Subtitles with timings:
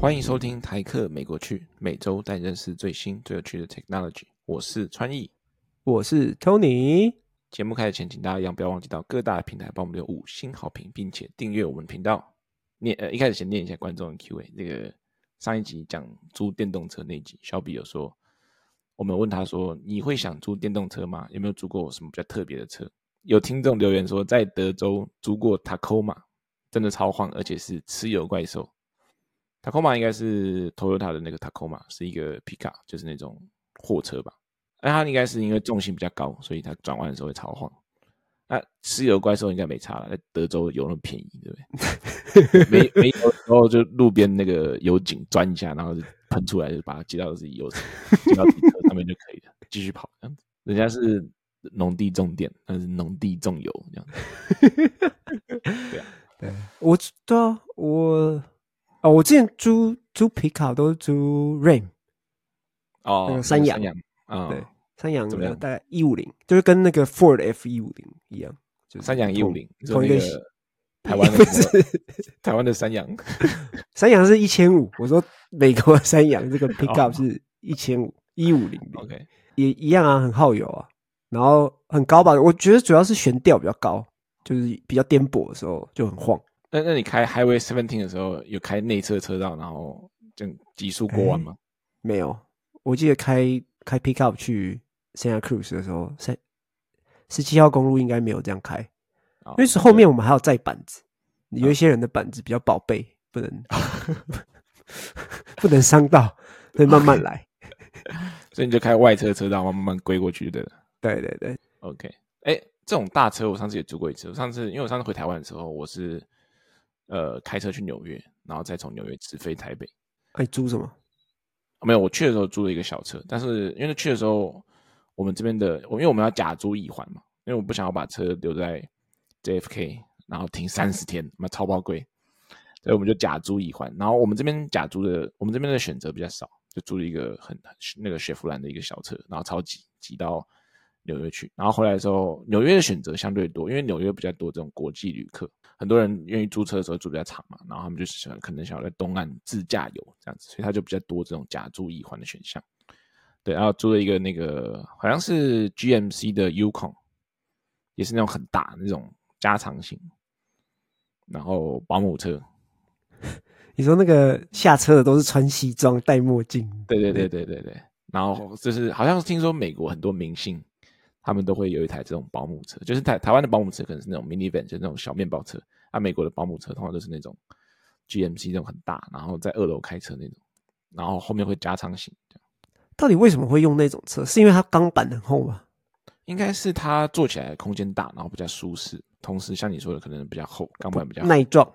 [0.00, 4.22] 欢迎收听台客美国去，每周带你认识最新最有趣的 technology。
[4.46, 5.30] 我是川艺，
[5.84, 7.12] 我是 Tony。
[7.50, 12.34] 节目开始前，请大家一样不要忘记到各大平台帮我们留五星好评，并且订阅我们的频道。
[12.78, 14.50] 念呃，一开始先念一下观众的 Q&A。
[14.56, 14.94] 这个
[15.40, 18.16] 上一集讲租电动车那一集，小比有说，
[18.98, 21.24] 我们问他说，你会想租电动车吗？
[21.30, 22.84] 有没有租过什么比较特别的车？
[23.22, 26.16] 有听众留言说，在德州租过 Tacoma，
[26.72, 28.68] 真的超晃，而且是吃油怪兽。
[29.62, 33.40] Tacoma 应该是 Toyota 的那个 Tacoma，是一个 Pickup，就是那种
[33.80, 34.32] 货车吧。
[34.82, 37.72] 那它应该是因为重心比较高，所以它转弯的时候会超晃。
[38.48, 41.56] 那吃油怪兽应该没差了，在德州油那么便宜，对不
[42.52, 42.64] 对？
[42.70, 47.80] 没 没油的时候就路边那个油井钻一下，然后就喷出来，就把它接到自己油车，
[48.24, 50.44] 接到底车上面就可以了，继续跑这样子。
[50.64, 51.24] 人家是
[51.72, 54.16] 农地种电，但是农地种油这样子。
[55.90, 56.06] 对啊，
[56.40, 58.42] 对，我知道我。
[59.00, 61.84] 哦，我之前租租皮卡都是租 Ram，
[63.04, 63.80] 哦，那个山羊，
[64.26, 64.60] 啊，对，
[64.96, 65.56] 山羊怎么样？
[65.56, 68.52] 大概一五零，就是跟那个 Ford F 一五零一样，
[68.88, 70.18] 就是山羊一五零，同一个
[71.04, 72.02] 台湾的是
[72.42, 73.08] 台湾的山羊，
[73.94, 80.86] 山羊是一千五，我说美国山羊这个 Pickup 是一千五一五零，OK，也一样啊，很耗油啊，
[81.28, 82.40] 然后很高吧？
[82.40, 84.06] 我觉得主要是悬吊比较高，
[84.44, 86.40] 就是比较颠簸的时候就很晃。
[86.70, 91.56] 那那你开 Highway Seventeen 的时候，有开内侧车道，然后这样极速过弯吗？
[92.00, 92.38] 没有，
[92.84, 94.80] 我记得开开 Pickup 去
[95.14, 96.38] Santa Cruz 的时候，三
[97.28, 101.02] 十七号公路应该没有这样开，因为是后面我们还要载板子，
[101.48, 103.50] 有一些人的板子比较宝贝，不能
[105.56, 106.36] 不能伤到，
[106.76, 107.47] 所以慢慢来。
[108.52, 110.72] 所以你就开外侧车道，慢慢归过去，对的。
[111.00, 112.10] 对对对，OK。
[112.42, 114.28] 哎，这种大车我上次也租过一次。
[114.28, 116.22] 我上次因为我上次回台湾的时候，我是。
[117.10, 119.88] 呃，开车去纽约，然后再从纽约直飞台北。
[120.32, 120.92] 哎，租什么？
[121.80, 124.62] 没有，我去的时候租了一个小车，但是因为去的时候，
[125.14, 128.86] 我们这边的，我因为我们要假租一环嘛，因为我不想要把车留在
[129.42, 132.06] JFK，然后停 三十天，那超爆贵，
[132.82, 133.90] 所以我们就假租一环。
[133.98, 136.46] 然后我们这边假租的，我们这边的选择比较少，
[136.82, 137.58] 租了一个很
[137.96, 140.46] 那个雪佛兰的一个小车，然后超挤挤到
[141.02, 141.50] 纽约去。
[141.54, 145.50] 然后回来的时候，纽约的选择相对多，因为纽约比较多这种国际旅客。
[145.76, 152.62] 很多人愿意租车的时候租比较长嘛，然后他们就是想可能想要在东岸自驾游这样子，所以他就比较多这种假租一环的选项。
[153.44, 156.92] 对，然后租了一个那个好像是 GMC 的 Yukon，
[157.94, 159.98] 也是那种很大那种加长型，
[161.26, 162.42] 然后保姆车。
[163.78, 166.68] 你说那个下车的都是穿西装戴墨镜？
[166.86, 167.80] 对对对对对对。
[168.12, 170.62] 然后就是好像听说美国很多明星。
[171.20, 175.60] 他们都会有一台这种保姆车，就是台台湾的保姆车可能是那种 minivan，就是那种小面包车。
[175.90, 177.36] 啊，美国的保姆车通常都是那种
[178.08, 180.38] GMC 那种很大，然后在二楼开车那种，
[180.94, 182.14] 然后后面会加长型。
[182.96, 184.24] 到底为什么会用那种车？
[184.24, 185.60] 是因为它钢板很厚吗？
[186.24, 191.70] 应该是它坐起来空间大，然后比较舒适，同时像你说的，可能比较厚，钢板比较耐撞，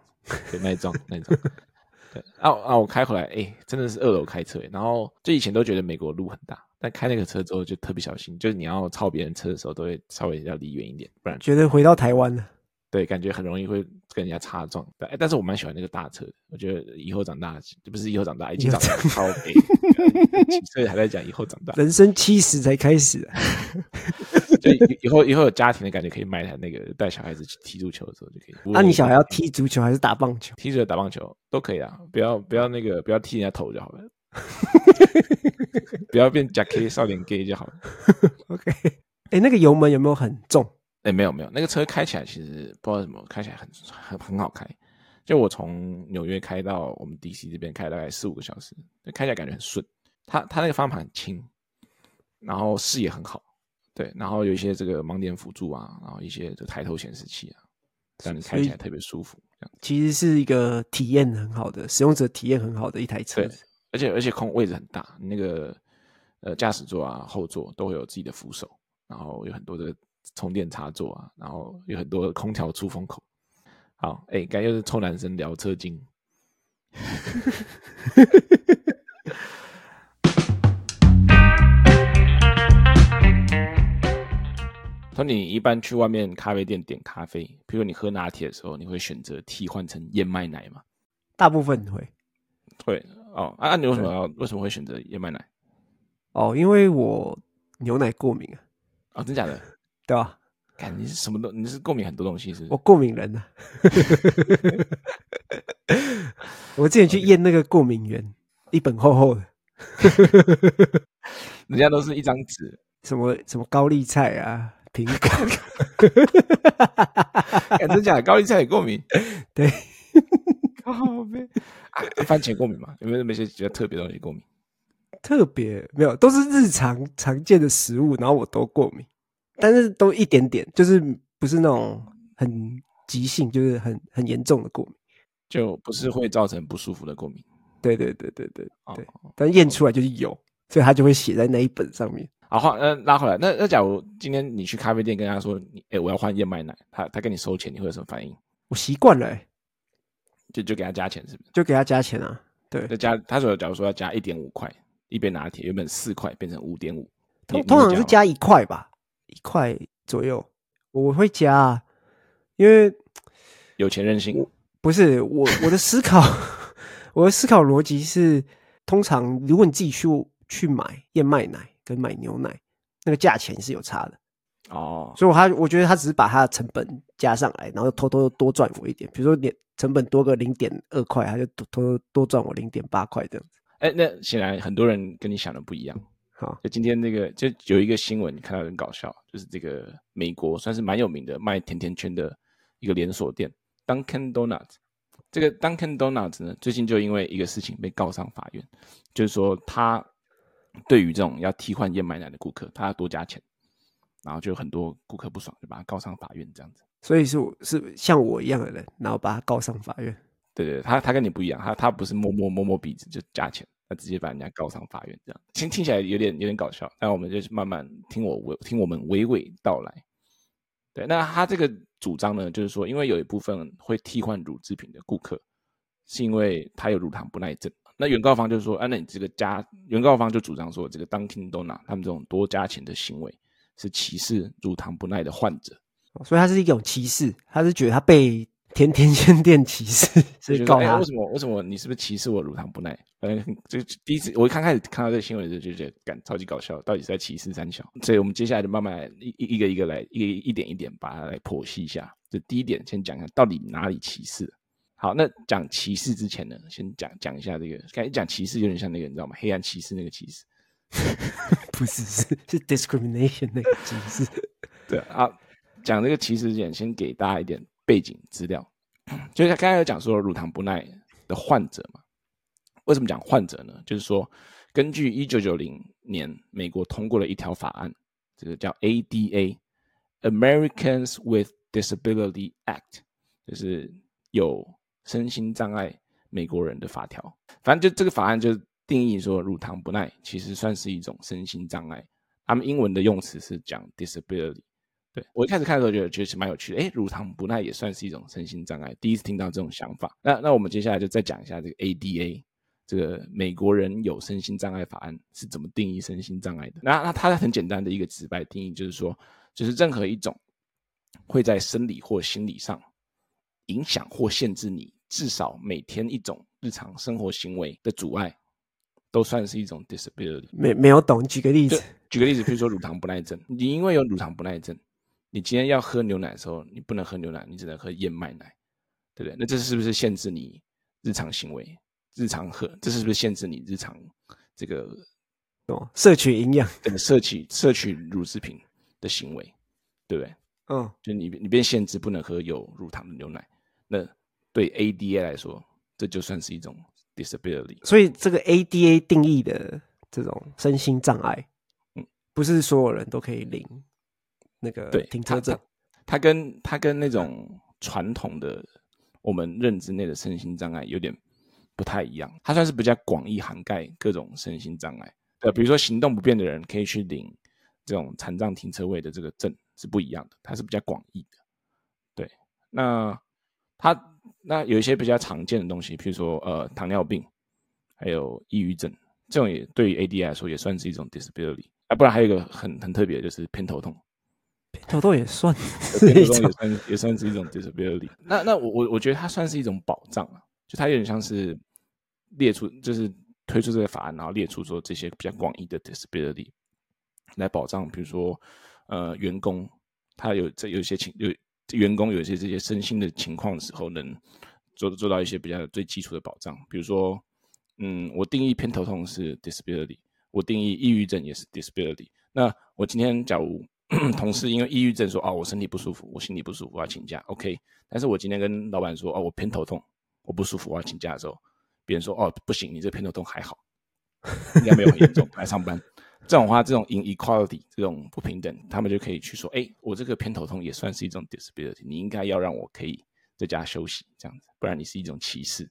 [0.50, 1.40] 对，耐撞耐撞。
[2.14, 6.64] 对，啊啊，我开回来，哎、欸，真的是二楼开车，然后就以前都觉得美国路很大。
[6.80, 12.46] 但开那个车之后就特别小心，就是你要超别人车的时候，都会稍微要离远一点，不然觉得回到台湾了。
[12.92, 13.82] 对，感觉很容易会
[14.14, 14.86] 跟人家擦撞。
[15.00, 17.58] 对，但是我蛮喜欢那个大车，我觉得以后长大，
[17.90, 19.54] 不是以后长大，已经长大超美。
[20.60, 21.74] 几岁还在讲以后长大？
[21.76, 23.28] 人生七十才开始，
[24.64, 28.56] 就以后以后有家庭的感觉，可以买台那个带小孩子去踢足球的时候就可以。
[28.72, 30.56] 那、啊、你小孩要踢足球还是打棒球？
[30.56, 34.02] 踢足球打棒球都可以啊，不要不要那个不要踢人家头就好了。
[36.12, 37.74] 不要变假 K 少年 gay 就好了。
[38.48, 38.72] OK，
[39.26, 40.64] 哎、欸，那个油门有没有很重？
[41.04, 44.66] 哎、欸，没有没有，那个车开起来其实不知道怎么，开起来很很很好开。
[45.26, 48.76] 就我从纽约开到我们 DC 这边开大概四五个小时，
[49.14, 49.86] 开起来感觉很顺。
[50.26, 51.44] 它它那个方向盘很轻，
[52.40, 53.44] 然后视野很好，
[53.94, 57.62] 对，然后有一些这个盲点辅助啊，然后一些这抬头显示器啊，
[58.24, 59.38] 让你开起来特别舒服。
[59.60, 63.48] 这样其实是一个体验很好的使用者体验很好的一台车。
[63.92, 65.78] 而且而且空位置很大，那个
[66.40, 68.68] 呃驾驶座啊后座都会有自己的扶手，
[69.08, 69.94] 然后有很多的
[70.36, 73.22] 充电插座啊，然后有很多的空调出风口。
[73.96, 76.04] 好，哎、欸，刚又是臭男生聊车经。
[85.16, 90.82] 说你一般去外面咖啡店点咖啡，比如你喝拿铁的时候，你会选择替换成燕麦奶吗？
[91.36, 92.08] 大部分会，
[92.86, 93.06] 会。
[93.34, 95.44] 哦，啊，你为什么要为什么会选择燕麦奶？
[96.34, 97.38] 哦，因为我
[97.80, 98.60] 牛奶过敏啊。
[99.14, 99.60] 哦，真假的？
[100.06, 100.38] 对吧？
[100.76, 102.72] 看你是什么东，你是过敏很多东西是是？
[102.72, 103.48] 我过敏人啊。
[106.76, 108.34] 我之前去验那个过敏原，
[108.72, 109.46] 一本厚厚的，
[111.68, 115.30] 人家都是一张纸，什么什么高丽菜啊，苹果，
[117.88, 118.22] 真假的？
[118.22, 119.02] 高丽菜也过敏？
[119.54, 119.68] 对，
[120.84, 120.94] 靠
[121.26, 121.48] 呗
[121.92, 122.96] 啊，番茄过敏吗？
[123.02, 124.42] 有没有那些比较特别的东西过敏？
[125.22, 129.06] 特别没有，都是日常常见的食物，然后我都过敏，
[129.58, 131.00] 但是都一点点，就是
[131.40, 132.06] 不是那种
[132.36, 134.94] 很急性，就是很很严重的过敏，
[135.50, 137.44] 就不是会造成不舒服的过敏。
[137.82, 140.38] 对对对对对对，但验出来就是有，
[140.70, 142.30] 所以他就会写在那一本上面。
[142.54, 148.36] 好，换呃拉回来，那那假如今天你去咖啡店跟他说，你哎我要换燕麦奶，他他跟你收钱，你会有什么反应？
[148.68, 149.36] 我习惯了，
[150.54, 151.50] 就就给他加钱是不是？
[151.52, 152.40] 就给他加钱啊，
[152.70, 154.72] 对，再加他说假如说要加一点五块。
[155.10, 157.08] 一杯拿铁原本四块变成五点五，
[157.46, 158.90] 通通常是加一块吧，
[159.28, 159.78] 一块
[160.08, 160.44] 左右。
[160.90, 161.84] 我会加啊，
[162.56, 162.92] 因为
[163.78, 164.44] 有钱任性。
[164.82, 166.20] 不是我我的思考，
[167.14, 168.44] 我的思考逻辑是，
[168.88, 170.08] 通常如果你自己去
[170.50, 172.60] 去买燕麦奶跟买牛奶，
[173.06, 174.20] 那个价钱是有差的
[174.70, 175.14] 哦。
[175.18, 176.88] 所以我他我觉得他只是把他的成本
[177.18, 179.10] 加上来，然后偷偷多赚我一点。
[179.14, 183.60] 比如说你成本多个零点二块，他就偷偷多赚我零点八块这样子。
[183.80, 186.00] 哎，那显然很多人跟你想的不一样。
[186.36, 192.36] 好，就今天那个，就有一个新闻，你看到很搞笑，就是这个美国算是蛮有名的卖甜甜圈的
[192.80, 193.52] 一个连锁店
[193.86, 194.76] ，Dunkin' Donuts。
[195.32, 198.64] 这个 Dunkin' Donuts 呢，最近就因为一个事情被告上法院，
[199.14, 200.04] 就是说他
[200.88, 203.42] 对于这种要替换燕麦奶的顾客，他要多加钱，
[204.24, 206.84] 然后就有很多顾客不爽，就把他告上法院这样子。
[207.02, 210.16] 所以是是像我一样的人，然后把他告上法院。
[210.54, 213.68] 对对，他他跟你不一样，他他不是摸摸摸摸鼻子就加钱。
[213.90, 216.90] 他直接把人家告上法院，这样听听起来有点有点搞笑。
[216.98, 220.04] 但我们就慢慢听我娓听我们娓娓道来。
[220.94, 221.70] 对，那他这个
[222.00, 225.40] 主张呢，就是说，因为有一部分会替换乳制品的顾客，
[226.08, 227.72] 是因为他有乳糖不耐症。
[227.98, 233.34] 那原告方就说，啊，那你这个加原告方就主张说，这个 Dunkin Donut 他们这种多加钱的行为
[233.78, 235.76] 是歧视乳糖不耐的患者，
[236.26, 238.48] 所以他是一种歧视，他是觉得他被。
[238.76, 241.30] 甜甜圈店歧视，所以告他、欸、为什么？
[241.30, 242.98] 为什么你是不是歧视我乳糖不耐？
[243.22, 247.88] 反正就第一次我一刚开始看到这个新闻的时候，就觉得感超级搞笑，到底是在歧视三小？
[248.02, 252.12] 所以我们接下来就慢慢来一一个一个来一一点一点把它来剖析一下。
[252.32, 254.52] 这第一点，先讲一下到底哪里歧视。
[255.04, 257.78] 好，那讲歧视之前呢，先讲讲一下这个。
[257.92, 259.36] 刚才讲歧视有点像那个，你知道吗？
[259.38, 260.46] 黑暗骑士那个歧视，
[261.74, 264.26] 不是是是 discrimination 那个歧视。
[264.88, 265.30] 对啊，
[265.84, 267.62] 讲这个歧视之前，先给大家一点。
[267.86, 268.66] 背景资料，
[269.36, 270.88] 就是他刚才有讲说乳糖不耐
[271.28, 272.00] 的患者嘛？
[272.86, 273.84] 为什么讲患者呢？
[273.86, 274.32] 就是说，
[274.72, 277.94] 根据一九九零年美国通过了一条法案，
[278.38, 283.02] 这个叫 ADA（Americans with Disability Act），
[283.48, 283.94] 就是
[284.32, 284.66] 有
[285.06, 285.94] 身心障碍
[286.30, 287.38] 美国人的法条。
[287.64, 292.06] 反正就这个法案就定义说，乳糖不耐其实算是一种身心障碍。
[292.46, 294.62] 他们英文的用词是讲 disability。
[295.14, 300.18] 对，我一开始看的时候觉得确实蛮有趣的，诶，乳糖不耐也算是一种身心障碍，第一次听到这种想法。
[300.22, 302.44] 那那我们接下来就再讲一下这个 ADA，
[302.88, 306.80] 这个美国人有身心障碍法案是怎么定义身心障碍的。
[306.82, 309.18] 那那它很简单的一个直白定义就是说，
[309.54, 310.36] 就是任何一种
[311.28, 312.82] 会在生理或心理上
[313.68, 318.36] 影响或限制你至少每天一种日常生活行为的阻碍，
[319.12, 320.48] 都算是一种 disability。
[320.52, 324.78] 没没有懂，举个例子，举个例子，比如说乳糖不耐症，你因为有乳糖不耐症。
[325.30, 328.54] 你今天要喝牛奶的时候，你不能喝牛奶，你只能喝燕麦奶，
[329.16, 329.36] 对不对？
[329.40, 330.62] 那这是不是限制你
[331.02, 331.76] 日常行为、
[332.16, 332.68] 日常喝？
[332.80, 333.98] 这是不是限制你日常
[334.56, 334.96] 这个
[335.68, 338.60] 哦摄取营养、对摄取摄取乳制品
[339.02, 339.44] 的行为，
[340.08, 340.36] 对不对？
[340.68, 343.44] 嗯，就你你变限制不能喝有乳糖的牛奶，
[343.94, 344.10] 那
[344.52, 345.64] 对 ADA 来说，
[345.98, 346.76] 这就算是一种
[347.16, 347.78] disability。
[347.86, 351.48] 所以这个 ADA 定义的这种身心障碍，
[351.94, 353.64] 嗯，不是所有人都可以领。
[354.60, 355.60] 那个对停车证，
[356.06, 358.66] 它跟它跟那种传统的
[359.22, 361.16] 我们认知内的身心障碍有点
[361.76, 365.14] 不太一样，它算是比较广义涵盖各种身心障碍。
[365.42, 367.36] 呃，比如说行动不便的人可以去领
[367.86, 371.38] 这种残障停车位的这个证是不一样的，它是比较广义的。
[372.16, 372.32] 对，
[372.70, 373.20] 那
[373.84, 377.22] 它那有一些比较常见的东西，譬如说呃糖尿病，
[377.96, 378.90] 还有抑郁症，
[379.28, 381.96] 这种也对于 ADA 来说也算是一种 disability 啊。
[381.98, 383.94] 不然还有一个很很特别的就是偏头痛。
[384.88, 385.54] 头痛也算，
[386.00, 388.10] 偏头痛也算也算是一种 disability。
[388.20, 391.60] 那那我我我觉得它算是一种保障啊，就它有点像是
[392.38, 393.12] 列出，就是
[393.46, 396.48] 推出这个法案，然后列出说这些比较广义的 disability
[397.36, 398.40] 来保障，比如说
[398.88, 399.70] 呃员工
[400.16, 401.30] 他有这有一些情有
[401.74, 404.16] 员工有一些这些身心的情况的时候，能
[404.76, 406.56] 做做到一些比较最基础的保障。
[406.70, 407.22] 比如说，
[407.78, 409.98] 嗯，我定义偏头痛是 disability，
[410.32, 412.08] 我定义抑郁症也是 disability。
[412.32, 413.64] 那我今天假如
[414.18, 417.60] 同事因为抑郁症说，哦，我身体不舒服，我心里不舒服，我要请假，OK。
[417.90, 419.84] 但是我今天跟老板说，哦，我偏头痛，
[420.22, 421.38] 我不舒服，我要请假的时候，
[421.86, 423.58] 别人说，哦，不行，你这偏头痛还好。
[424.56, 425.78] 应该没有很严重，来上班
[426.28, 433.04] 这种话，这种 inequality 这种不平等，他们就可以去说：哎，我这个偏头痛也算是一种 disability，你应该要让我可以
[433.36, 435.70] 在家休息，这样子，不然你是一种歧视。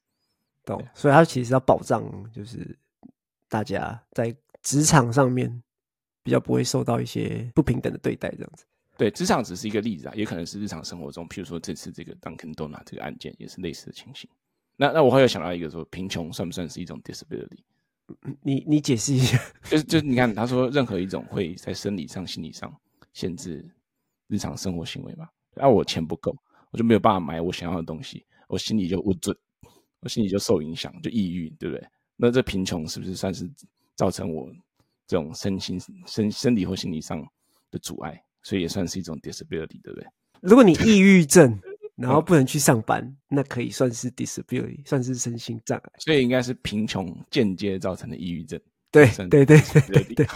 [0.65, 0.81] 懂？
[0.95, 2.79] 所以他其实要保障，就是
[3.49, 5.63] 大家在职场上面
[6.23, 8.65] 比较不会受到一些不平等的对待，这样子。
[8.97, 14.31] 对，职场只是一个例子啊，也可能是日常生活中，譬如说这次这个 Dunkin' Donut 这个案件也是类似的情形。
[14.77, 17.61] 那那我会有想到一个说，贫穷算不算是一种 disability？
[18.43, 22.73] 你你解释一下，就是就是你看他说任何一种会在生理上、心理上
[23.13, 23.65] 限制
[24.29, 25.29] 日常生活行为嘛？
[25.55, 26.37] 那、啊、我钱不够，
[26.71, 29.37] 我就没有办法买我想要的东西，我心里就不准，
[30.01, 31.87] 我心里就受影响，就抑郁，对不对？
[32.17, 33.51] 那这贫穷是不是算是
[33.95, 34.49] 造成我
[35.07, 37.23] 这种身心身生理或心理上
[37.71, 38.23] 的阻碍？
[38.43, 40.07] 所以也算是一种 disability，对不对？
[40.41, 41.59] 如果你抑郁症。
[42.03, 45.91] 然后不能去上班，嗯、那可以算是 disability，算是身心障碍。
[45.99, 48.61] 所以应该是贫穷间接造成的抑郁症。
[48.91, 50.27] 对对对对对对。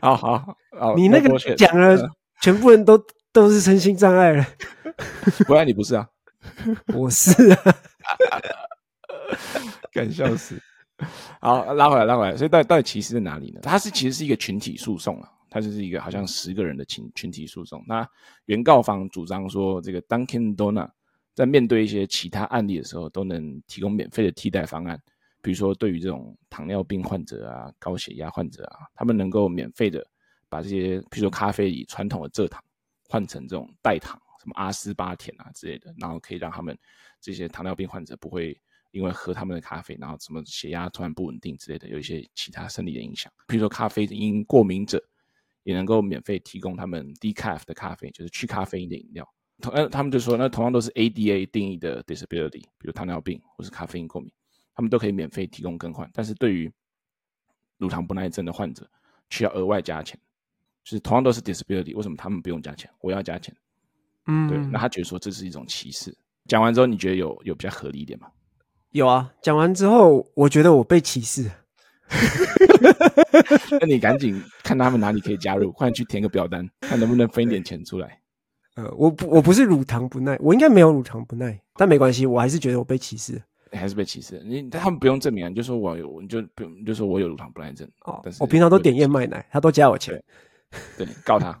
[0.00, 0.56] 好好，
[0.96, 2.10] 你那个讲了，嗯、
[2.40, 3.00] 全部人都
[3.32, 4.46] 都是身心障碍了。
[5.46, 6.06] 不然你不是啊？
[6.94, 7.74] 我是啊。
[9.92, 10.60] 敢笑死。
[11.40, 12.36] 好，拉回来，拉回来。
[12.36, 13.60] 所以到底到底歧视在哪里呢？
[13.62, 15.28] 它是其实是一个群体诉讼啊。
[15.50, 17.84] 它就是一个好像十个人的群群体诉讼。
[17.86, 18.08] 那
[18.46, 20.88] 原告方主张说，这个 Dunkin' Donut
[21.34, 25.00] 在面对一些其他案例的时候，都能提供免费的替代方案。
[25.42, 30.06] 比如说，对于这种糖尿病患者啊、高血压患者啊，他们能够免费的
[30.48, 32.62] 把这些，比如说咖啡里传统的蔗糖
[33.08, 36.78] 换成这种代糖，什么阿斯巴甜啊之类的，然后可以让他们
[37.20, 43.32] 这些糖尿病患者不会因为喝他们的咖啡，然后什么血压突然不稳定之类的，有一些其他生理的影响。
[43.46, 45.02] 比如说，咖啡因过敏者。
[45.62, 49.28] 也能够免费提供他们 decaf 的咖啡，就是去咖啡因的饮料。
[49.60, 54.32] 同，呃，他们就说，那同样都是 ADA 定义的 disability，比如糖尿病或是咖啡因过敏，
[54.74, 56.10] 他们都可以免费提供更换。
[56.14, 56.72] 但是对于
[57.78, 58.88] 乳糖不耐症的患者，
[59.28, 60.18] 需要额外加钱。
[60.82, 62.90] 就是同样都是 disability，为什么他们不用加钱？
[63.02, 63.54] 我要加钱。
[64.26, 64.56] 嗯，对。
[64.72, 66.16] 那他觉得说这是一种歧视。
[66.46, 68.28] 讲完之后，你觉得有有比较合理一点吗？
[68.92, 71.50] 有啊，讲完之后，我觉得我被歧视。
[73.80, 78.18] 那你赶紧看他们哪里可以加入，快去填个表单， 看能不能分一点钱出来。
[78.74, 83.40] 呃，我不，我不是乳糖不耐，我应该没有乳糖不耐，但没关系，我还是觉得我被歧视。
[83.72, 84.42] 你还是被歧视？
[84.44, 87.88] 你他们不用证明啊，你就说我有，你就不用，你就说我有乳糖不耐症。
[88.04, 90.20] 哦，但是我平常都点燕麦奶，他都加我钱。
[90.96, 91.60] 对，对，告他，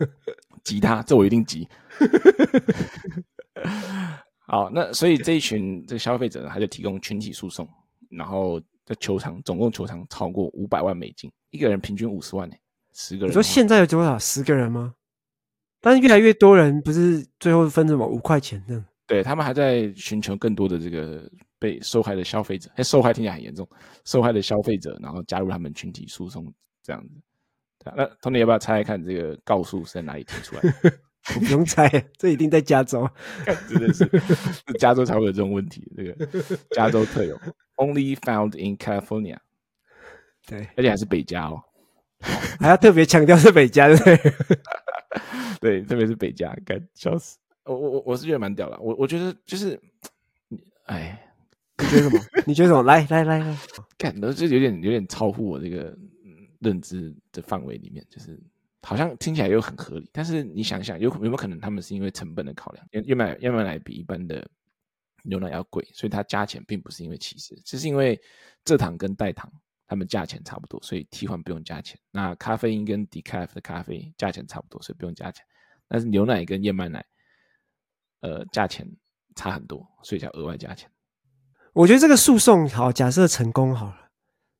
[0.64, 1.68] 急他，这我一定急。
[4.46, 7.68] 好，那所以这一群这个消费者呢，他就提供群体诉讼，
[8.10, 8.60] 然后。
[8.92, 12.54] 在球场总共球场超过五百万美金，一个人平均五十万呢，
[12.92, 13.30] 十个人。
[13.30, 14.18] 你说现在有多少？
[14.18, 14.94] 十个人吗？
[15.80, 18.84] 但是越来越多人不是最后分什么五块钱呢？
[19.06, 23.66] 对，他们还在寻求更多的这个被受害的消费者，哎，受害听起来很严重，
[24.04, 27.14] 受害的消费者，然后加入他们群体诉讼这样子。
[27.82, 30.62] 对啊，那 Tony 要不要猜猜看这个告诉是在哪里提出来
[31.38, 33.08] 不用猜，这一定在加州，
[33.68, 34.04] 真的是，
[34.78, 35.90] 加州才会有这种问题。
[35.96, 36.26] 这个
[36.70, 37.38] 加州特有
[37.82, 39.38] ，Only found in California。
[40.46, 41.62] 对，而且还是北加哦，
[42.60, 44.18] 还要特别强调是北加，对，
[45.60, 47.38] 对，特别是北加，干笑死。
[47.64, 49.80] 我我我我是觉得蛮屌的，我我觉得就是，
[50.86, 51.20] 哎，
[51.78, 52.20] 你觉得什么？
[52.46, 52.82] 你觉得什么？
[52.82, 53.56] 来来来来，
[53.98, 55.96] 干，那这有点有点超乎我这个
[56.60, 58.38] 认知的范围里面，就是。
[58.84, 64.44] 好像听起来又很合理，但是你想想，有有没有可能他们是因为成本的考量，要要买要买来比一般的
[65.22, 68.20] 牛奶要贵，所以它加钱并不是因为歧视，只是因为
[68.64, 69.50] 蔗糖跟代糖
[69.86, 71.98] 它们价钱差不多，所以替换不用加钱。
[72.10, 75.44] 那咖啡因跟 decaf 的咖啡价钱差不多，所以不用加钱。
[75.88, 77.04] 但是牛奶跟燕麦奶，
[78.20, 78.88] 呃，价钱
[79.36, 80.90] 差很多，所以才额外加钱。
[81.74, 84.10] 我觉得这个诉讼好，假设成功好了，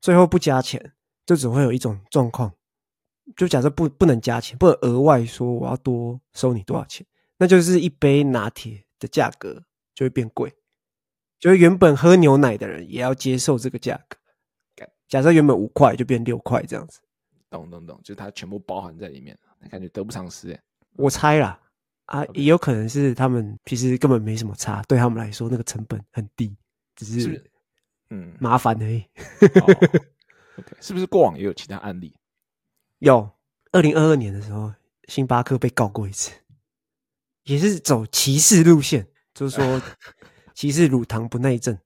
[0.00, 2.52] 最后不加钱，就只会有一种状况。
[3.36, 7.06] 就假设不不能加钱，不能额外说我要多收你多少钱，
[7.38, 9.64] 那就是一杯拿铁的价格
[9.94, 10.52] 就会变贵，
[11.38, 14.16] 就是原本喝牛奶的人也要接受这个价格。
[15.08, 16.98] 假设原本五块就变六块这样子，
[17.50, 20.62] 懂懂懂，就是它全部包含在里面，感觉得不偿失哎。
[20.94, 21.60] 我猜啦，
[22.06, 26.56] 啊，也有可能是他们其实根本没什么差，对他们来说那个成本很低，
[26.96, 27.50] 只是，是
[28.08, 29.04] 嗯麻烦而已。
[30.56, 32.16] OK，是不是过往也有其他案例？
[33.00, 33.30] 有，
[33.72, 34.72] 二零二二年的时候，
[35.08, 36.32] 星巴克被告过一次，
[37.44, 39.08] 也是走歧视路线，
[39.42, 39.82] 就是说
[40.54, 41.76] 歧视乳糖不耐症。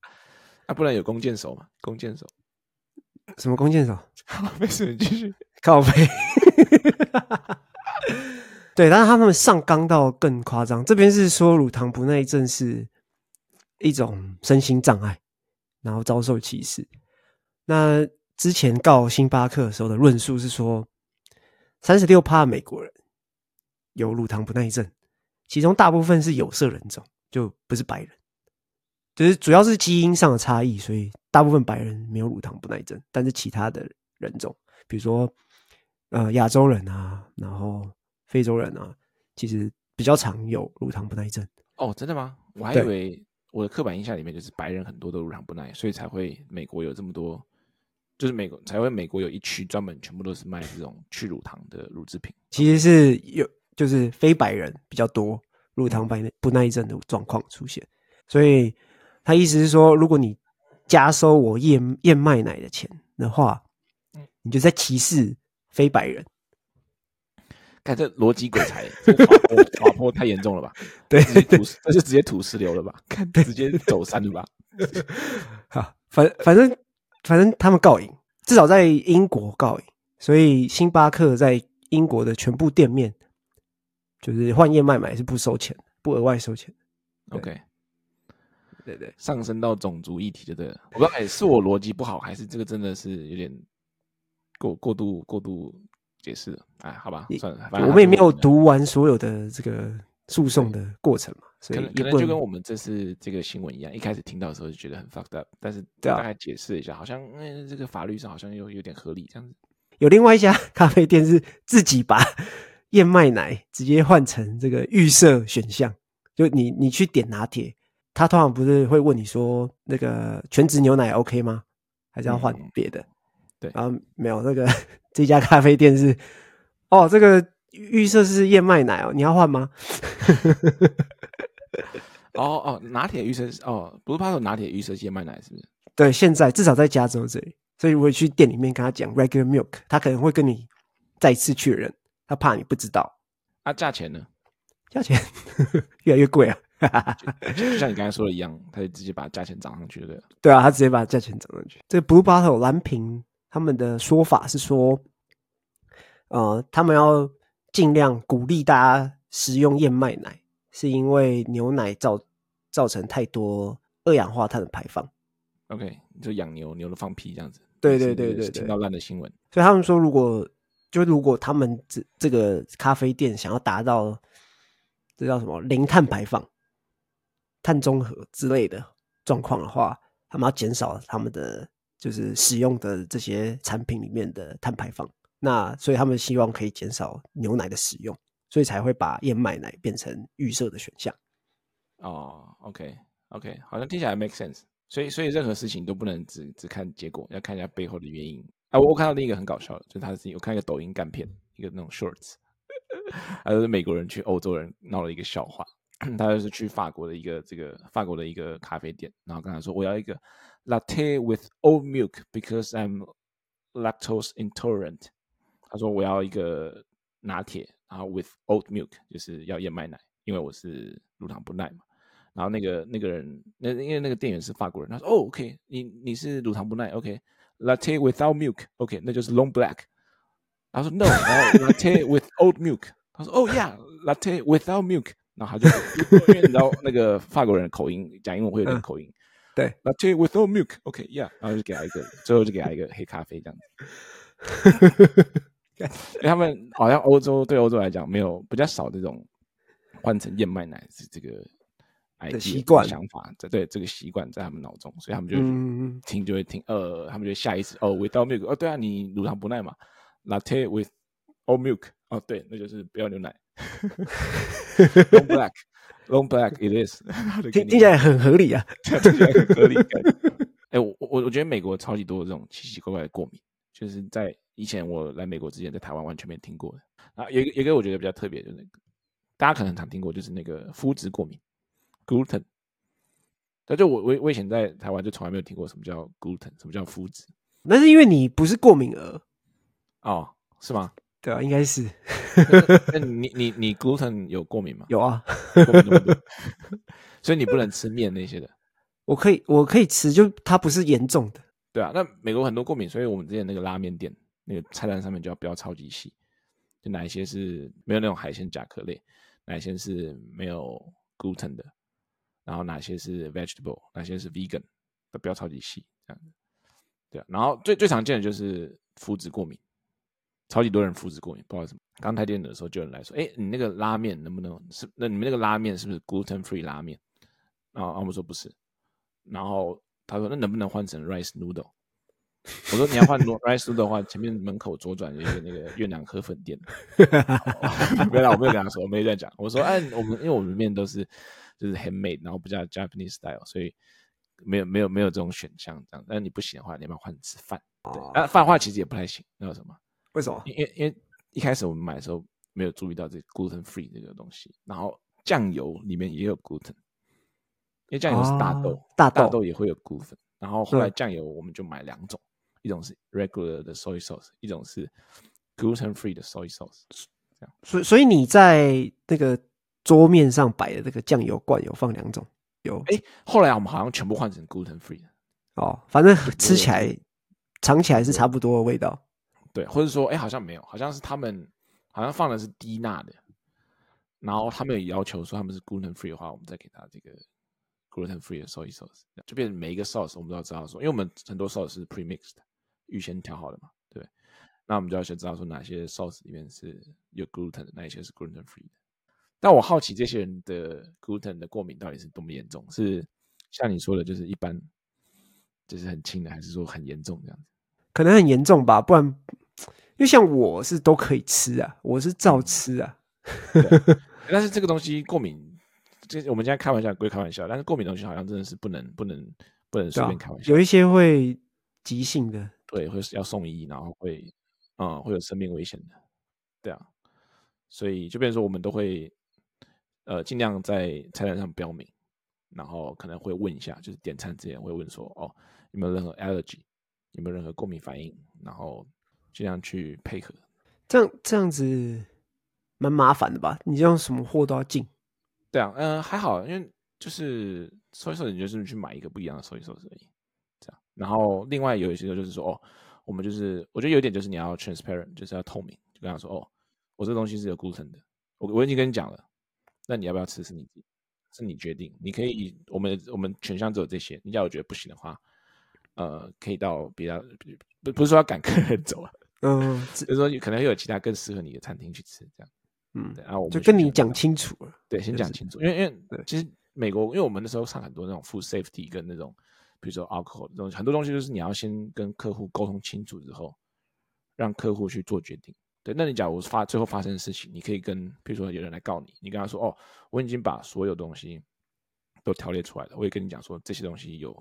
[0.66, 1.66] 啊，不然有弓箭手嘛？
[1.80, 2.26] 弓箭手？
[3.38, 3.98] 什么弓箭手？
[4.60, 5.34] 没事，你继续。
[5.62, 5.90] 靠背。
[8.76, 10.84] 对，但是他们上纲到更夸张。
[10.84, 12.86] 这边是说乳糖不耐症是
[13.78, 15.18] 一种身心障碍，
[15.80, 16.86] 然后遭受歧视。
[17.64, 20.86] 那之前告星巴克的时候的论述是说，
[21.80, 22.92] 三十六趴美国人
[23.94, 24.86] 有乳糖不耐症，
[25.48, 27.02] 其中大部分是有色人种，
[27.36, 28.10] 就不是白人，
[29.14, 33.86] 就是主要是基因上的差异，所以大部分白人没有乳糖不耐症，但是其他的
[34.18, 34.56] 人种，
[34.88, 35.30] 比如说
[36.10, 37.86] 呃亚洲人啊，然后。
[38.28, 38.92] 非洲人啊，
[39.36, 41.46] 其实比较常有乳糖不耐症。
[41.76, 42.36] 哦，真的吗？
[42.54, 47.40] 我还以为我的刻板印象里面就是白人很多都乳糖不耐，所以才会美国有这么多，
[48.18, 52.34] 就是美国才会美国有一区专门全部都是卖这种去乳糖的乳制品。
[52.50, 55.40] 其实是有，就是非白人比较多
[55.76, 56.08] 乳糖
[56.40, 57.86] 不耐症的状况出现。
[58.26, 58.74] 所以
[59.22, 60.36] 他意思是说，如果你
[60.88, 63.62] 加收我燕燕麦奶的钱的话，
[64.42, 65.36] 你就在歧视
[65.70, 66.24] 非白人。
[67.84, 70.72] 看这逻辑鬼才， 这滑坡滑坡太严重了吧？
[71.08, 72.92] 对，直接吐，这就直接土石流了吧？
[73.08, 74.44] 看，直接走山了吧？
[75.70, 76.76] 好，反反正
[77.22, 78.12] 反正他们告赢，
[78.44, 79.84] 至少在英国告赢，
[80.18, 83.14] 所以星巴克在英国的全部店面，
[84.20, 86.74] 就是换燕麦买是不收钱，不额外收钱。
[87.30, 87.60] OK，
[88.84, 90.80] 对对，上升到种族议题就对了。
[90.92, 93.52] 我不知道，哎，是我逻辑不好，还是这个真的是有点
[94.58, 95.74] 过过度过度？
[96.22, 99.96] 解释了，哎，好吧，算了，我们也没有读完所有的这个
[100.26, 109.54] 诉讼的过程嘛，所以可能就跟我们这次这个新闻一样，一开始听到的时候就觉得很 fucked up，但是大概解释一下，好像嗯，这个法律上好像又有点合理这样子。
[109.98, 112.18] 有另外一家咖啡店是自己把
[112.90, 115.94] 燕麦奶直接换成这个预设选项，
[116.34, 117.74] 就你你去点拿铁，
[118.14, 121.62] 他通常不是会问你说那个全脂牛奶 OK 吗？
[122.10, 123.04] 还是要换别的？
[123.58, 124.66] 对，然后没有那个。
[125.12, 126.14] 这家咖啡店是
[126.90, 129.70] 哦，这个预设是燕麦奶哦，你要换吗？
[132.34, 135.64] 哦哦，拿铁预设是哦，不是怕有拿铁预设燕麦奶是不是？
[135.94, 140.66] 对，现在至少在加州这里，所以我会去店里面跟他讲 regular milk，他可能会跟你
[141.18, 141.90] 再次确认，
[142.26, 143.18] 他怕你不知道。
[143.62, 144.26] 啊，价钱呢？
[144.90, 145.20] 价钱
[146.04, 147.16] 越来越贵啊
[147.56, 147.70] 就！
[147.70, 151.80] 就像你刚才说的一样，他就直接把价钱涨上去了，对对啊，他直接把价钱涨上去。
[151.88, 153.24] 这个 Blue Bottle 蓝瓶。
[153.48, 155.00] 他们的说法是说，
[156.28, 157.30] 呃，他们要
[157.72, 160.38] 尽量鼓励大家食用燕麦奶，
[160.72, 162.20] 是因为牛奶造
[162.70, 165.08] 造成太多二氧化碳的排放。
[165.68, 167.60] OK，就养牛，牛的放屁这样子。
[167.80, 169.32] 对对对对，对，听到烂的新闻。
[169.50, 170.46] 所以他们说，如果
[171.04, 174.20] 就如果他们这这个咖啡店想要达到
[175.16, 176.46] 这叫什么零碳排放、
[177.62, 178.84] 碳中和之类的
[179.24, 181.68] 状况的话，他们要减少他们的。
[181.98, 188.14] 就是使用的这些产品里面的碳排放，那所以他们希望可以减少牛奶的使用，
[188.50, 191.12] 所以才会把燕麦奶变成预设的选项。
[192.00, 192.94] 哦，OK
[193.30, 194.60] OK，好像听起来 make sense。
[194.90, 198.46] 所以所以任何事情都不能只只看结果，要看一下背后的原因。
[198.70, 202.34] 啊，我看到另一个很搞笑的，就是他是我看一个抖音干片，一个那种 shorts，
[203.44, 205.64] 还有是美国人去欧洲人闹了一个笑话，
[206.18, 210.18] 他就是去法国的一个这个法国的一个咖啡店，然后跟他说我要一个。
[210.68, 213.06] Latte with oat milk because I'm
[213.72, 215.10] lactose intolerant。
[215.70, 216.84] 他说我要一个
[217.20, 221.84] 拿铁，然后 with oat milk 就是要燕麦奶，因为我是乳糖不耐嘛。
[222.32, 227.20] 然后那个那个人，那因为那个店员是法国人，他说哦，OK，你你是乳糖不耐，OK
[227.59, 229.77] ，OK，Latte without milk，OK，那就是 long black。
[230.71, 235.11] 他说 No，然后 Latte with oat milk，他说哦，Yeah，Latte without milk。
[235.35, 235.69] 然后他就
[236.17, 239.11] 因为你知道那个法国人的口音讲英文会有点口音。
[239.55, 243.65] 对，Latte with no milk，OK，Yeah，、okay, 然后就给他一个，最后就给他一个黑咖啡这样子。
[245.79, 249.25] 因为他们好像欧洲对欧洲来讲没有比较少这种
[250.03, 251.43] 换成燕麦奶是这个
[252.38, 255.36] 习惯想法，这对这个习惯在他们脑中，所以他们就
[256.06, 259.74] 听就会听，呃，他们就下意识哦，without milk，哦，对啊，你乳糖不耐嘛
[260.24, 260.88] ，Latte with
[261.46, 263.34] all milk，哦，对，那就是不要牛奶
[264.76, 265.52] ，long black。
[266.08, 267.02] Long black it is，
[267.50, 269.74] 听听起来很合理啊，听起来很合理。
[270.70, 273.40] 哎、欸，我我我觉得美国超级多这种奇奇怪怪的过敏，
[273.72, 276.80] 就是在以前我来美国之前，在台湾完全没听过的。
[277.16, 278.68] 啊，有一个有一个我觉得比较特别，就是那个
[279.36, 281.36] 大家可能很常听过，就是那个肤质过敏
[282.06, 282.42] ，gluten。
[283.64, 287.24] 但就我我我以前在台湾就从来没有听过什么叫 gluten，什么叫麸质。
[287.62, 289.20] 那是因为你不是过敏儿
[290.02, 290.28] 哦，
[290.60, 290.92] 是吗？
[291.20, 291.82] 对啊，应该是。
[292.92, 294.86] 那你你你 gluten 有过敏吗？
[294.88, 296.16] 有啊，过敏那么多
[297.22, 298.48] 所以你不能吃面那些的。
[299.04, 301.40] 我可以，我可以吃，就它不是严重的。
[301.72, 304.14] 对啊，那美国很多过敏，所以我们之前那个拉面店
[304.44, 306.12] 那个菜单上面就要标超级细，
[306.80, 309.02] 就哪一些是没有那种海鲜甲壳类，
[309.44, 310.80] 哪一些是没有
[311.18, 311.64] gluten 的，
[312.46, 314.62] 然后哪些是 vegetable，哪些是 vegan，
[315.12, 316.32] 都不要超级细这样子。
[317.10, 319.58] 对啊，然后最最常见的就是麸质过敏，
[320.48, 321.80] 超级多人麸质过敏，不知道为什么。
[321.96, 324.88] 刚开店的时候就有人来说，哎，你那个拉面能不能是？
[324.94, 326.98] 那你们那个拉面是不是 gluten free 拉面？
[327.72, 328.50] 然后我们说不是。
[329.24, 331.68] 然后他说：“那能不能换成 rice noodle？”
[332.72, 336.58] 我说：“你要换 rice 的话，前面门口左转有一个那个越南河粉店。”
[338.10, 339.32] 没有，我没有跟他说，我没有这样讲。
[339.36, 341.04] 我说：“哎，我们因为我们面都是
[341.58, 343.74] 就是 handmade，然后不叫 Japanese style，所以
[344.44, 346.04] 没有没有没有这种选项这样。
[346.08, 347.60] 但你不行的话，你要不要换吃饭？
[347.92, 349.24] 对，啊，饭的话其实也不太行。
[349.36, 349.76] 那有什么？
[350.12, 350.42] 为什么？
[350.46, 350.96] 因为因为
[351.32, 356.74] 一开始我们买的时候没有注意到这 gluten free 这个东西，然后酱油里面也有 gluten。”
[357.88, 362.20] 因为酱油是大豆，啊、大豆大豆也会有 gluten，然后后来酱油我们就买两种，
[362.66, 364.90] 一种是 regular 的 soy sauce，一种是
[365.56, 366.82] gluten free 的 soy sauce。
[366.88, 369.38] 这样，所以所以你在那个
[369.84, 372.26] 桌面上摆的这个酱油罐有放两种，
[372.62, 372.82] 有。
[372.88, 375.08] 哎，后来我们好像全部换成 gluten free 的。
[375.54, 376.92] 哦，反正吃起来、
[377.62, 379.00] 尝起来是差不多的味道。
[379.52, 381.48] 对，或者说，哎，好像没有，好像是他们
[381.92, 383.12] 好像放的是低钠的，
[384.18, 387.16] 然后他们有要求说他们是 gluten free 的话，我们再给他这个。
[387.88, 392.34] gluten free 的 soy sauce 就变成每一个 sauce 我们都要知道说，因为我们很多 sauce 是 pre-mixed
[392.86, 394.06] 预先调好的嘛，对，
[394.66, 398.70] 那我们就要先知道说哪些 sauce 里面是有 gluten 的，哪一些是 gluten free 的。
[399.38, 402.64] 但我好奇这些人的 gluten 的过敏到底是多么严重？
[402.70, 403.06] 是
[403.50, 404.60] 像你说的，就是一般，
[405.68, 407.44] 就是很轻的，还是说很严重这样子？
[407.92, 412.98] 可能很严重吧，不然，因为像我是都可以吃啊，我是照吃啊。
[414.30, 415.44] 但是这个东西过敏。
[416.08, 419.28] 这我们现在开玩笑归开玩笑，但是过敏东西好像真的是不能不能
[419.70, 420.54] 不能随便开玩笑。
[420.54, 421.36] 有一些会
[421.82, 424.32] 急性的，对，会要送医，然后会
[424.76, 425.94] 嗯会有生命危险的，
[426.62, 426.86] 对啊。
[427.68, 429.12] 所以就变成说我们都会
[430.04, 431.86] 呃尽量在菜单上标明，
[432.50, 435.34] 然后可能会问一下，就是点餐之前会问说哦
[435.72, 436.60] 有没有任何 allergy，
[437.12, 438.86] 有没有任何过敏反应，然后
[439.32, 440.32] 尽量去配合。
[440.88, 442.04] 这样这样子
[442.78, 443.58] 蛮麻烦的吧？
[443.64, 444.86] 你这样什么货都要进。
[445.50, 450.08] 对啊，嗯，还好，因为就是收一搜，你就是去买一个不一样的收一搜而已。
[450.96, 452.60] 然后另外有一些就是说，哦，
[453.04, 456.48] 我们就是我觉得有一点就是你要 transparent，就是要透明，就跟他说，哦，
[456.96, 457.98] 我这个东西是有 gluten 的，
[458.38, 459.24] 我我已经跟你讲了，
[459.86, 460.66] 那你要不要吃是你
[461.32, 465.16] 是你决定，你可以，我们我们全箱只有这些，你要我觉得不行的话，
[465.94, 467.22] 呃，可以到别的
[467.82, 472.50] 不不是说要赶客人走啊，嗯， 就是说可能会有其他更适合你的餐厅去吃这样。
[472.94, 474.72] 嗯，然后我们就跟你讲清楚了。
[474.88, 479.34] 对，先讲清楚，因为因为其实美国，因为我们那时候上很多那种 food safety 跟那种，
[479.80, 483.54] 比如说 alcohol 这种很多东西，就是你要先跟客户沟通清楚之后，
[484.36, 485.54] 让客户去做决定。
[485.82, 489.76] 对，那你假如发最后发生的事情，你可以跟，比如说有人来告你，你跟他说，哦，
[490.10, 491.40] 我已经把所有东西
[492.24, 494.32] 都条列出来了，我也跟你讲说这些东西有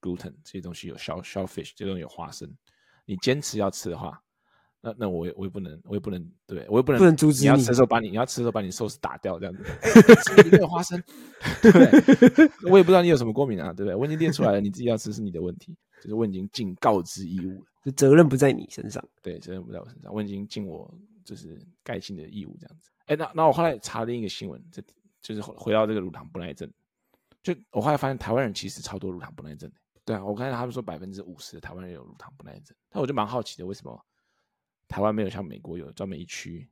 [0.00, 2.50] gluten，这些东西有 shell shellfish，这些东西有花生，
[3.04, 4.22] 你坚持要吃的话。
[4.82, 9.62] 那那我也我也不能我也不能对我也不能不能阻止你，你要吃的时候把你你要吃的时候把你寿司打掉这样子，
[10.36, 11.02] 欸、里面有花生，
[11.60, 12.50] 对 不对？
[12.70, 13.94] 我也不知道你有什么过敏啊，对不对？
[13.94, 20.90] 我已经列出来了，你自己要吃是你的问题，就是我已经尽告知义务了，就责任不在你身上，对，责任不在我身上，我已经尽我
[21.24, 22.90] 就是该尽的义务这样子。
[23.06, 24.82] 哎、欸，那那我后来查另一个新闻，这
[25.20, 26.66] 就是回到这个乳糖不耐症，
[27.42, 34.00] 就我后来发现台湾人其实超多乳糖不耐症的，对啊，我看他们说百分之五十的台湾人有乳糖不耐症，但我就蛮好奇的，为什么？
[34.90, 36.68] 台湾没有像美国有专门一区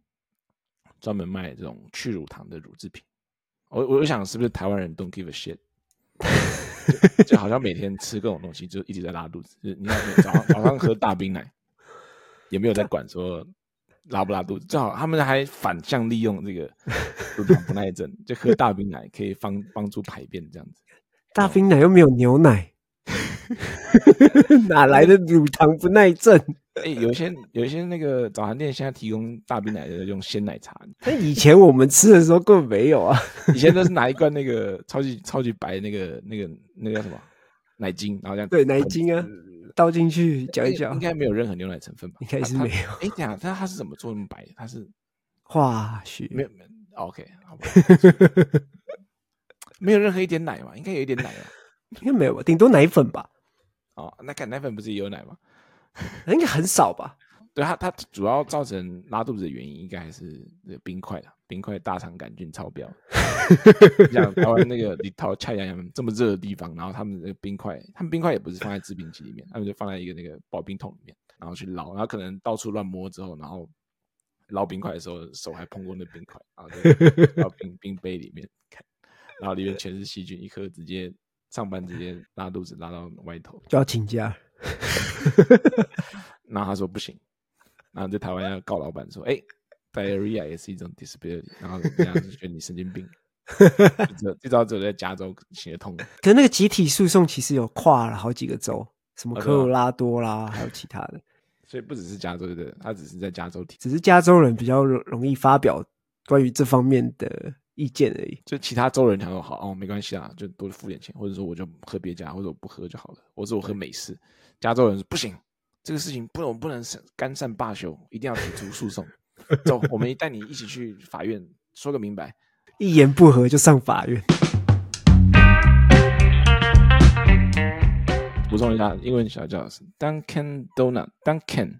[1.00, 3.00] 专门卖这种去乳糖的乳制品，
[3.68, 5.56] 我我想是不是台湾人 don't give a shit，
[7.18, 11.48] 就， 就好像每天吃各种东西就一直在拉肚子，就你看早上早上喝大冰奶，
[12.50, 13.46] 也没有在管说
[14.06, 16.68] 拉不拉肚子，正好他们还反向利用这个
[17.38, 20.82] 乳糖不耐症，就喝大冰奶可以帮帮助排便这样子，
[21.32, 22.72] 大冰奶又没有牛奶，
[24.68, 26.38] 哪来的乳糖不耐症？
[26.78, 33.18] 哎、欸，有些有些那个早餐店现在提供大冰奶的用鲜奶茶，那以前我们吃的时候根本没有啊，
[33.52, 37.20] 以前都是拿一罐那个超级超级白那个那个那个叫什么
[37.76, 39.24] 奶精，然后这样对奶精啊，
[39.74, 42.18] 倒进去搅一搅，应该没有任何牛奶成分吧？
[42.20, 42.90] 应该是没有。
[43.00, 44.52] 哎、欸，等下，但它是怎么做那么白的？
[44.56, 44.88] 它是
[45.42, 46.28] 化学？
[46.30, 46.70] 没有没有
[47.02, 47.66] ，OK，好吧，
[49.80, 50.76] 没有任何一点奶嘛？
[50.76, 51.50] 应该有一点奶吧？
[52.02, 52.42] 应该没有吧？
[52.44, 53.28] 顶多奶粉吧？
[53.98, 55.36] 哦，那看奶粉不是也有奶吗？
[56.28, 57.16] 应该很少吧？
[57.52, 62.88] 对它它主要造成拉肚子的原因，应该还是那个冰块的冰块大肠杆菌超标。
[64.12, 73.68] 像台湾那个立陶恰阳阳这么热的地方，然后他们那个冰块，他们冰块也不是放在制冰机里面，他们就放在一个那个保冰桶里面，然后去捞，然后可能到处乱摸之后，然后
[74.48, 78.84] 捞冰块的时候手还碰过那冰块，然后就 到冰冰杯里面看，
[79.40, 81.12] 然后里面全是细菌，一颗直接
[81.50, 84.36] 上班直接拉肚子拉到外头，就要请假。
[86.46, 87.18] 然后他说不行，
[87.92, 89.44] 然后在台湾要告老板说，哎、欸、
[89.92, 93.08] ，diarrhea 也是一种 disability，然后人家就觉得你神经病。
[94.18, 95.96] 这这招只有在加州行得通。
[95.96, 101.20] 可是那个集体诉讼其实有跨了好几个州，什么科罗拉多啦，还有其他的。
[101.66, 105.82] 所以不只是加州的，他只是在加州提，只是加州人比较容易发表
[106.26, 108.36] 关于这方面的意见而已。
[108.44, 114.18] 就其他州人讲说好哦，没关系啊，就多付点钱，或者说我就喝别家，或者我不喝就好了，或者我喝美式。
[114.58, 115.32] 加州人说不行，
[115.84, 116.82] 这个事情不能，不能
[117.14, 119.06] 干善罢休，一定要提出诉讼。
[119.64, 121.40] 走，我们带你一起去法院
[121.74, 122.34] 说个明白。
[122.80, 124.20] 一言不合就上法院。
[128.50, 131.78] 补充一下，英文小教室 Dunkin' Donut，Dunkin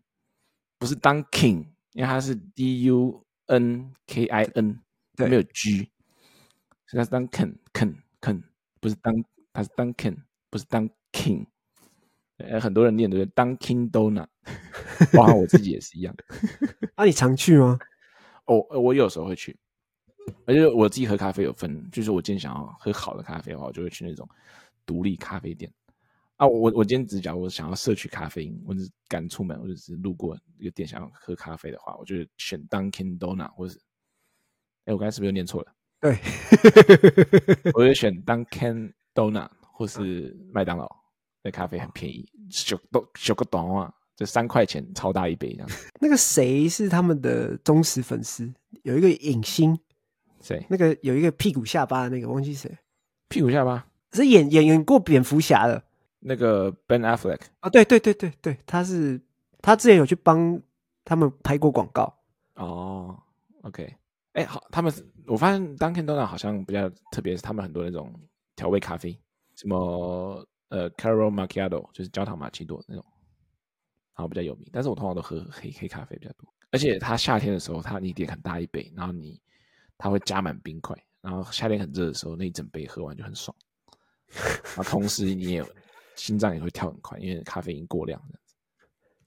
[0.79, 4.79] 不是 Dunkin，因为它是 D U N K I N，
[5.19, 5.91] 对，没有 G，
[6.87, 8.43] 所以它是 Dunkin，Kin，Kin，
[8.81, 10.17] 不是 Dun，它是 Dunkin，
[10.49, 11.47] 不是 Dunkin。
[12.61, 14.29] 很多人念的是 Dunkin' Donut，
[15.13, 16.15] 包括我自己也是一样。
[16.95, 17.77] 啊，你常去吗？
[18.45, 19.59] 哦，我有时候会去。
[20.47, 24.29] 而且我自己喝咖啡有分，就是我今天想要喝好的咖啡的话，我就会去那种
[24.87, 25.73] 独立咖啡店
[26.37, 26.47] 啊。
[26.47, 33.81] 我我今天只讲我想要摄取咖啡因，我只是赶出门，或者是路过一个店想要喝咖啡的话，我就选 Dunkin' Donut，或者是
[34.88, 35.72] 哎，我刚才是不是又念错了？
[36.01, 36.18] 对，
[37.74, 40.90] 我就选 Dunkin' Donut 或是麦当劳，
[41.42, 45.68] 那咖啡很便宜，九都九个短啊，就三块钱超大一杯这样。
[46.01, 48.51] 那个谁是他们的忠实粉丝？
[48.83, 49.79] 有一个影星。
[50.40, 50.64] 谁？
[50.70, 52.70] 那个有一个屁股下巴的那个，忘记谁？
[53.29, 55.83] 屁股下巴是演演演过蝙蝠侠的
[56.20, 57.68] 那个 Ben Affleck 啊？
[57.68, 59.20] 对对对对对，他是
[59.61, 60.59] 他之前有去帮
[61.05, 62.16] 他们拍过广告
[62.55, 63.18] 哦。
[63.62, 63.92] OK，
[64.38, 64.92] 哎、好，他们
[65.27, 68.12] 我发现 Dunkin' Dona 好像比较特别，是他们很多那种
[68.55, 69.18] 调味咖啡，
[69.57, 73.05] 什么呃 Caramel Macchiato 就是焦糖玛奇朵那种，
[74.14, 74.68] 然后比较有名。
[74.72, 79.40] 但是我通常都喝黑黑咖啡比较多，而且他夏天的时候，他你点很大一杯，然后你。
[80.01, 83.53] 它会加满冰块，然后夏天很热的时候，那一整杯喝完就很爽。
[84.77, 85.64] 然后同时你也
[86.14, 88.22] 心脏也会跳很快，因为咖啡因过量。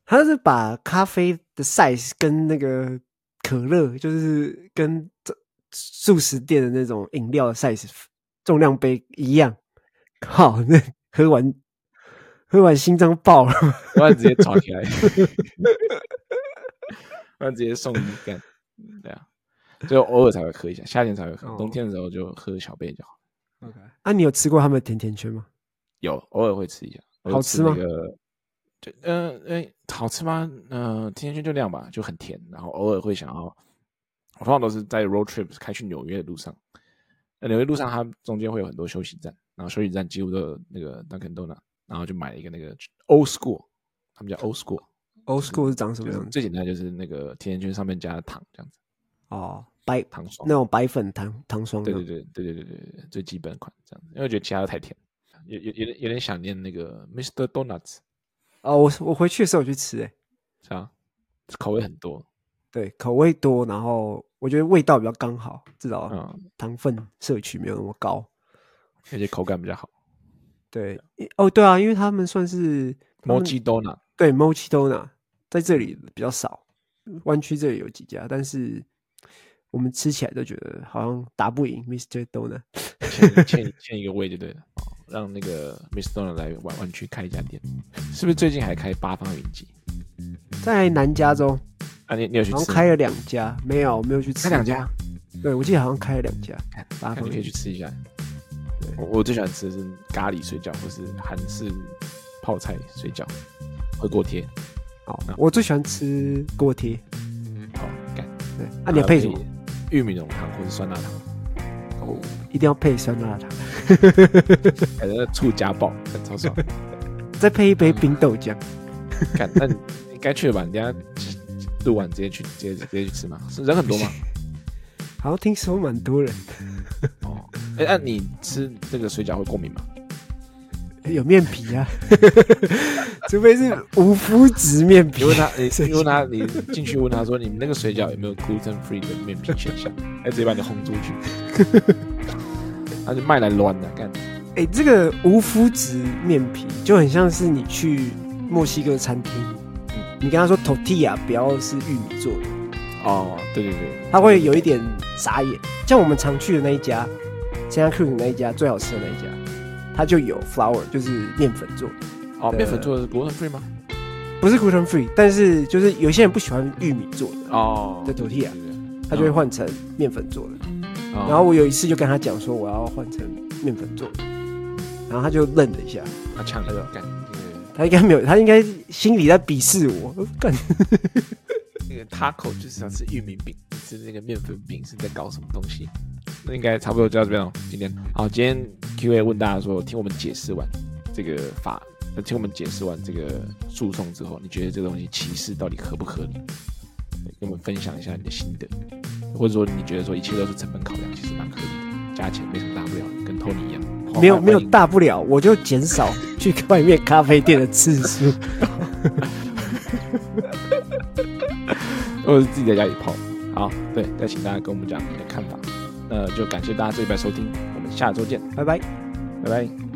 [0.06, 2.98] 他是把咖啡的 size 跟那个
[3.44, 5.36] 可乐，就是跟这
[5.72, 7.90] 速食店的那种饮料的 size
[8.44, 9.56] 重量杯一样。
[10.20, 11.54] 靠，那喝完
[12.48, 13.54] 喝完心脏爆了，
[13.96, 14.82] 我要直接抓起来，
[17.40, 18.42] 我要直接送医干。
[19.02, 19.28] 对啊。
[19.90, 23.18] 就偶尔才会喝一下，夏天才会喝，冬天的时候就喝小杯就好。
[23.68, 25.48] OK，啊，你有吃过他们的甜甜圈吗？
[26.02, 27.00] 有，偶尔会吃一下。
[27.24, 27.76] 好吃吗？
[28.82, 30.52] 就嗯哎，好吃吗？
[30.72, 32.42] 嗯，甜甜圈就那样吧，就很甜。
[32.50, 33.44] 然后偶尔会想要，
[34.40, 36.56] 我通常都是在 road trip 开去纽约的路上，
[37.40, 43.64] 那纽约路上它中间会有很多休息站，然后休息站几乎都有那个 Dunkin Donuts，然后就买了一个那个 old school，
[44.16, 46.30] 他们叫 old school，old school 是长什么样子？
[46.32, 48.80] 最简单就是那个甜甜圈上面加糖这样子。
[49.28, 51.84] 哦，白糖霜，那种白粉糖糖霜。
[51.84, 54.98] 对对对对对对对，最基本款这样子，因为我觉得其他的太甜，
[55.46, 58.00] 有有有点有点想念那个 Mister Donuts。
[58.62, 60.14] 哦，我我回去的时候我去吃，欸，哎，
[60.68, 60.92] 是啊，
[61.58, 62.26] 口味很多，
[62.72, 68.26] 对，口味多，然后我觉得味道比较刚好，至少糖分摄取没有那么高，
[69.12, 69.90] 而且口感比较好。
[70.70, 71.00] 对，
[71.38, 75.10] 哦，对啊，因为他们算是 Mochi Donut，对，Mochi Donut
[75.50, 76.66] 在这里比较少，
[77.26, 78.84] 湾区这里有几家，但是。
[79.72, 82.26] 我们吃起来都觉得好像打不赢 Mr.
[82.26, 82.62] Donut，
[83.00, 84.62] 欠欠欠一个位就对了，
[85.12, 87.62] 让那个 Miss Donna 来湾湾区开一家店，
[88.14, 89.68] 是不是最近还开八方云集？
[90.64, 91.60] 在南加州
[92.06, 92.56] 啊，你你有去吃？
[92.56, 94.44] 好像开了两家，没有，没有去吃。
[94.44, 94.88] 开两家？
[95.44, 96.56] 对，我记得好像开了两家。
[97.00, 97.92] 八方你可以去吃一下。
[98.98, 101.72] 我我最喜欢吃的是咖喱水饺，或是韩式
[102.42, 103.26] 泡菜水饺，
[103.98, 104.48] 和锅贴。
[105.06, 107.00] 好，我最喜欢吃锅贴。
[107.76, 108.26] 好，干。
[108.58, 109.38] 对，啊，你要配什么？
[109.92, 111.12] 玉米浓汤或者酸辣汤，
[112.02, 112.18] 哦，
[112.52, 113.50] 一定要配酸辣汤，
[115.00, 116.54] 感觉醋加爆，超爽。
[117.40, 118.56] 再配一杯冰豆浆，
[119.34, 119.76] 看，那你
[120.20, 120.64] 该去了吧？
[120.64, 120.94] 你等下
[121.86, 123.40] 录完直接去，直接直接去吃嘛？
[123.50, 124.08] 是人很多吗？
[125.20, 126.34] 好像听说蛮多人。
[127.22, 127.46] 哦，
[127.78, 129.82] 哎、欸，那、啊、你吃这个水饺会过敏吗？
[131.06, 131.88] 有面皮啊，
[133.30, 135.24] 除非是无麸质面皮。
[135.24, 139.92] 你问他，你你问他，你进去问他说，你们那个水饺有没有 gluten free 的面皮选项？
[140.24, 141.82] 他，直接把你轰出去，
[143.06, 144.10] 他就卖来乱的，干。
[144.56, 148.12] 哎，这个无麸质面皮就很像是你去
[148.50, 149.34] 墨西哥餐厅，
[149.96, 152.40] 嗯，你跟他说 tortilla 不要是玉米做的。
[153.04, 153.80] 哦，对对对，
[154.12, 154.80] 他会有一点
[155.18, 155.52] 傻眼。
[155.88, 157.08] 像我们常去的那一家
[157.70, 159.28] ，Santa Cruz 那一家最好吃的那一家。
[160.02, 161.96] 它就有 flour，就是面粉做的。
[162.40, 163.62] 哦，面粉做的是 gluten free 吗？
[164.42, 168.50] 不是 gluten free，但是就是有些人不喜欢玉米做的哦的 tortilla，
[169.08, 169.64] 他就会换成
[169.98, 170.54] 面粉做的。
[171.14, 173.22] 哦、然后我有一次就跟他讲说我要换成
[173.64, 174.24] 面粉做的，
[175.08, 176.02] 然后他就愣了一下，
[176.36, 177.04] 他抢了个干，
[177.76, 180.52] 他应该没有，他应该心里在鄙视我干。
[181.88, 183.54] 那个 taco 就是想吃玉米饼，
[183.88, 185.88] 吃那个面粉饼是在搞什么东西？
[186.52, 187.50] 那应该差不多就到这边了。
[187.70, 190.68] 今天好，今天 Q&A 问大家说，听我们解释完
[191.14, 191.82] 这个法，
[192.26, 196.34] 听我们解释完这个诉讼之后，你觉得这个东西歧视到底合不合理？
[197.40, 198.68] 跟我们分享一下你的心得，
[199.34, 203.82] 或者说你觉得说一切都是成本考量，其实蛮合理的，加钱没什么大不了，跟 Tony 一样，
[204.20, 208.30] 没有没有大不了，我就减少去外面咖啡店的次数，
[212.26, 213.16] 或者是自己在家里泡。
[213.56, 215.58] 好，对，再请大家跟我们讲你的看法。
[216.12, 218.78] 那就感谢大家这一拜收听，我们下周见，拜拜，
[219.46, 219.91] 拜拜。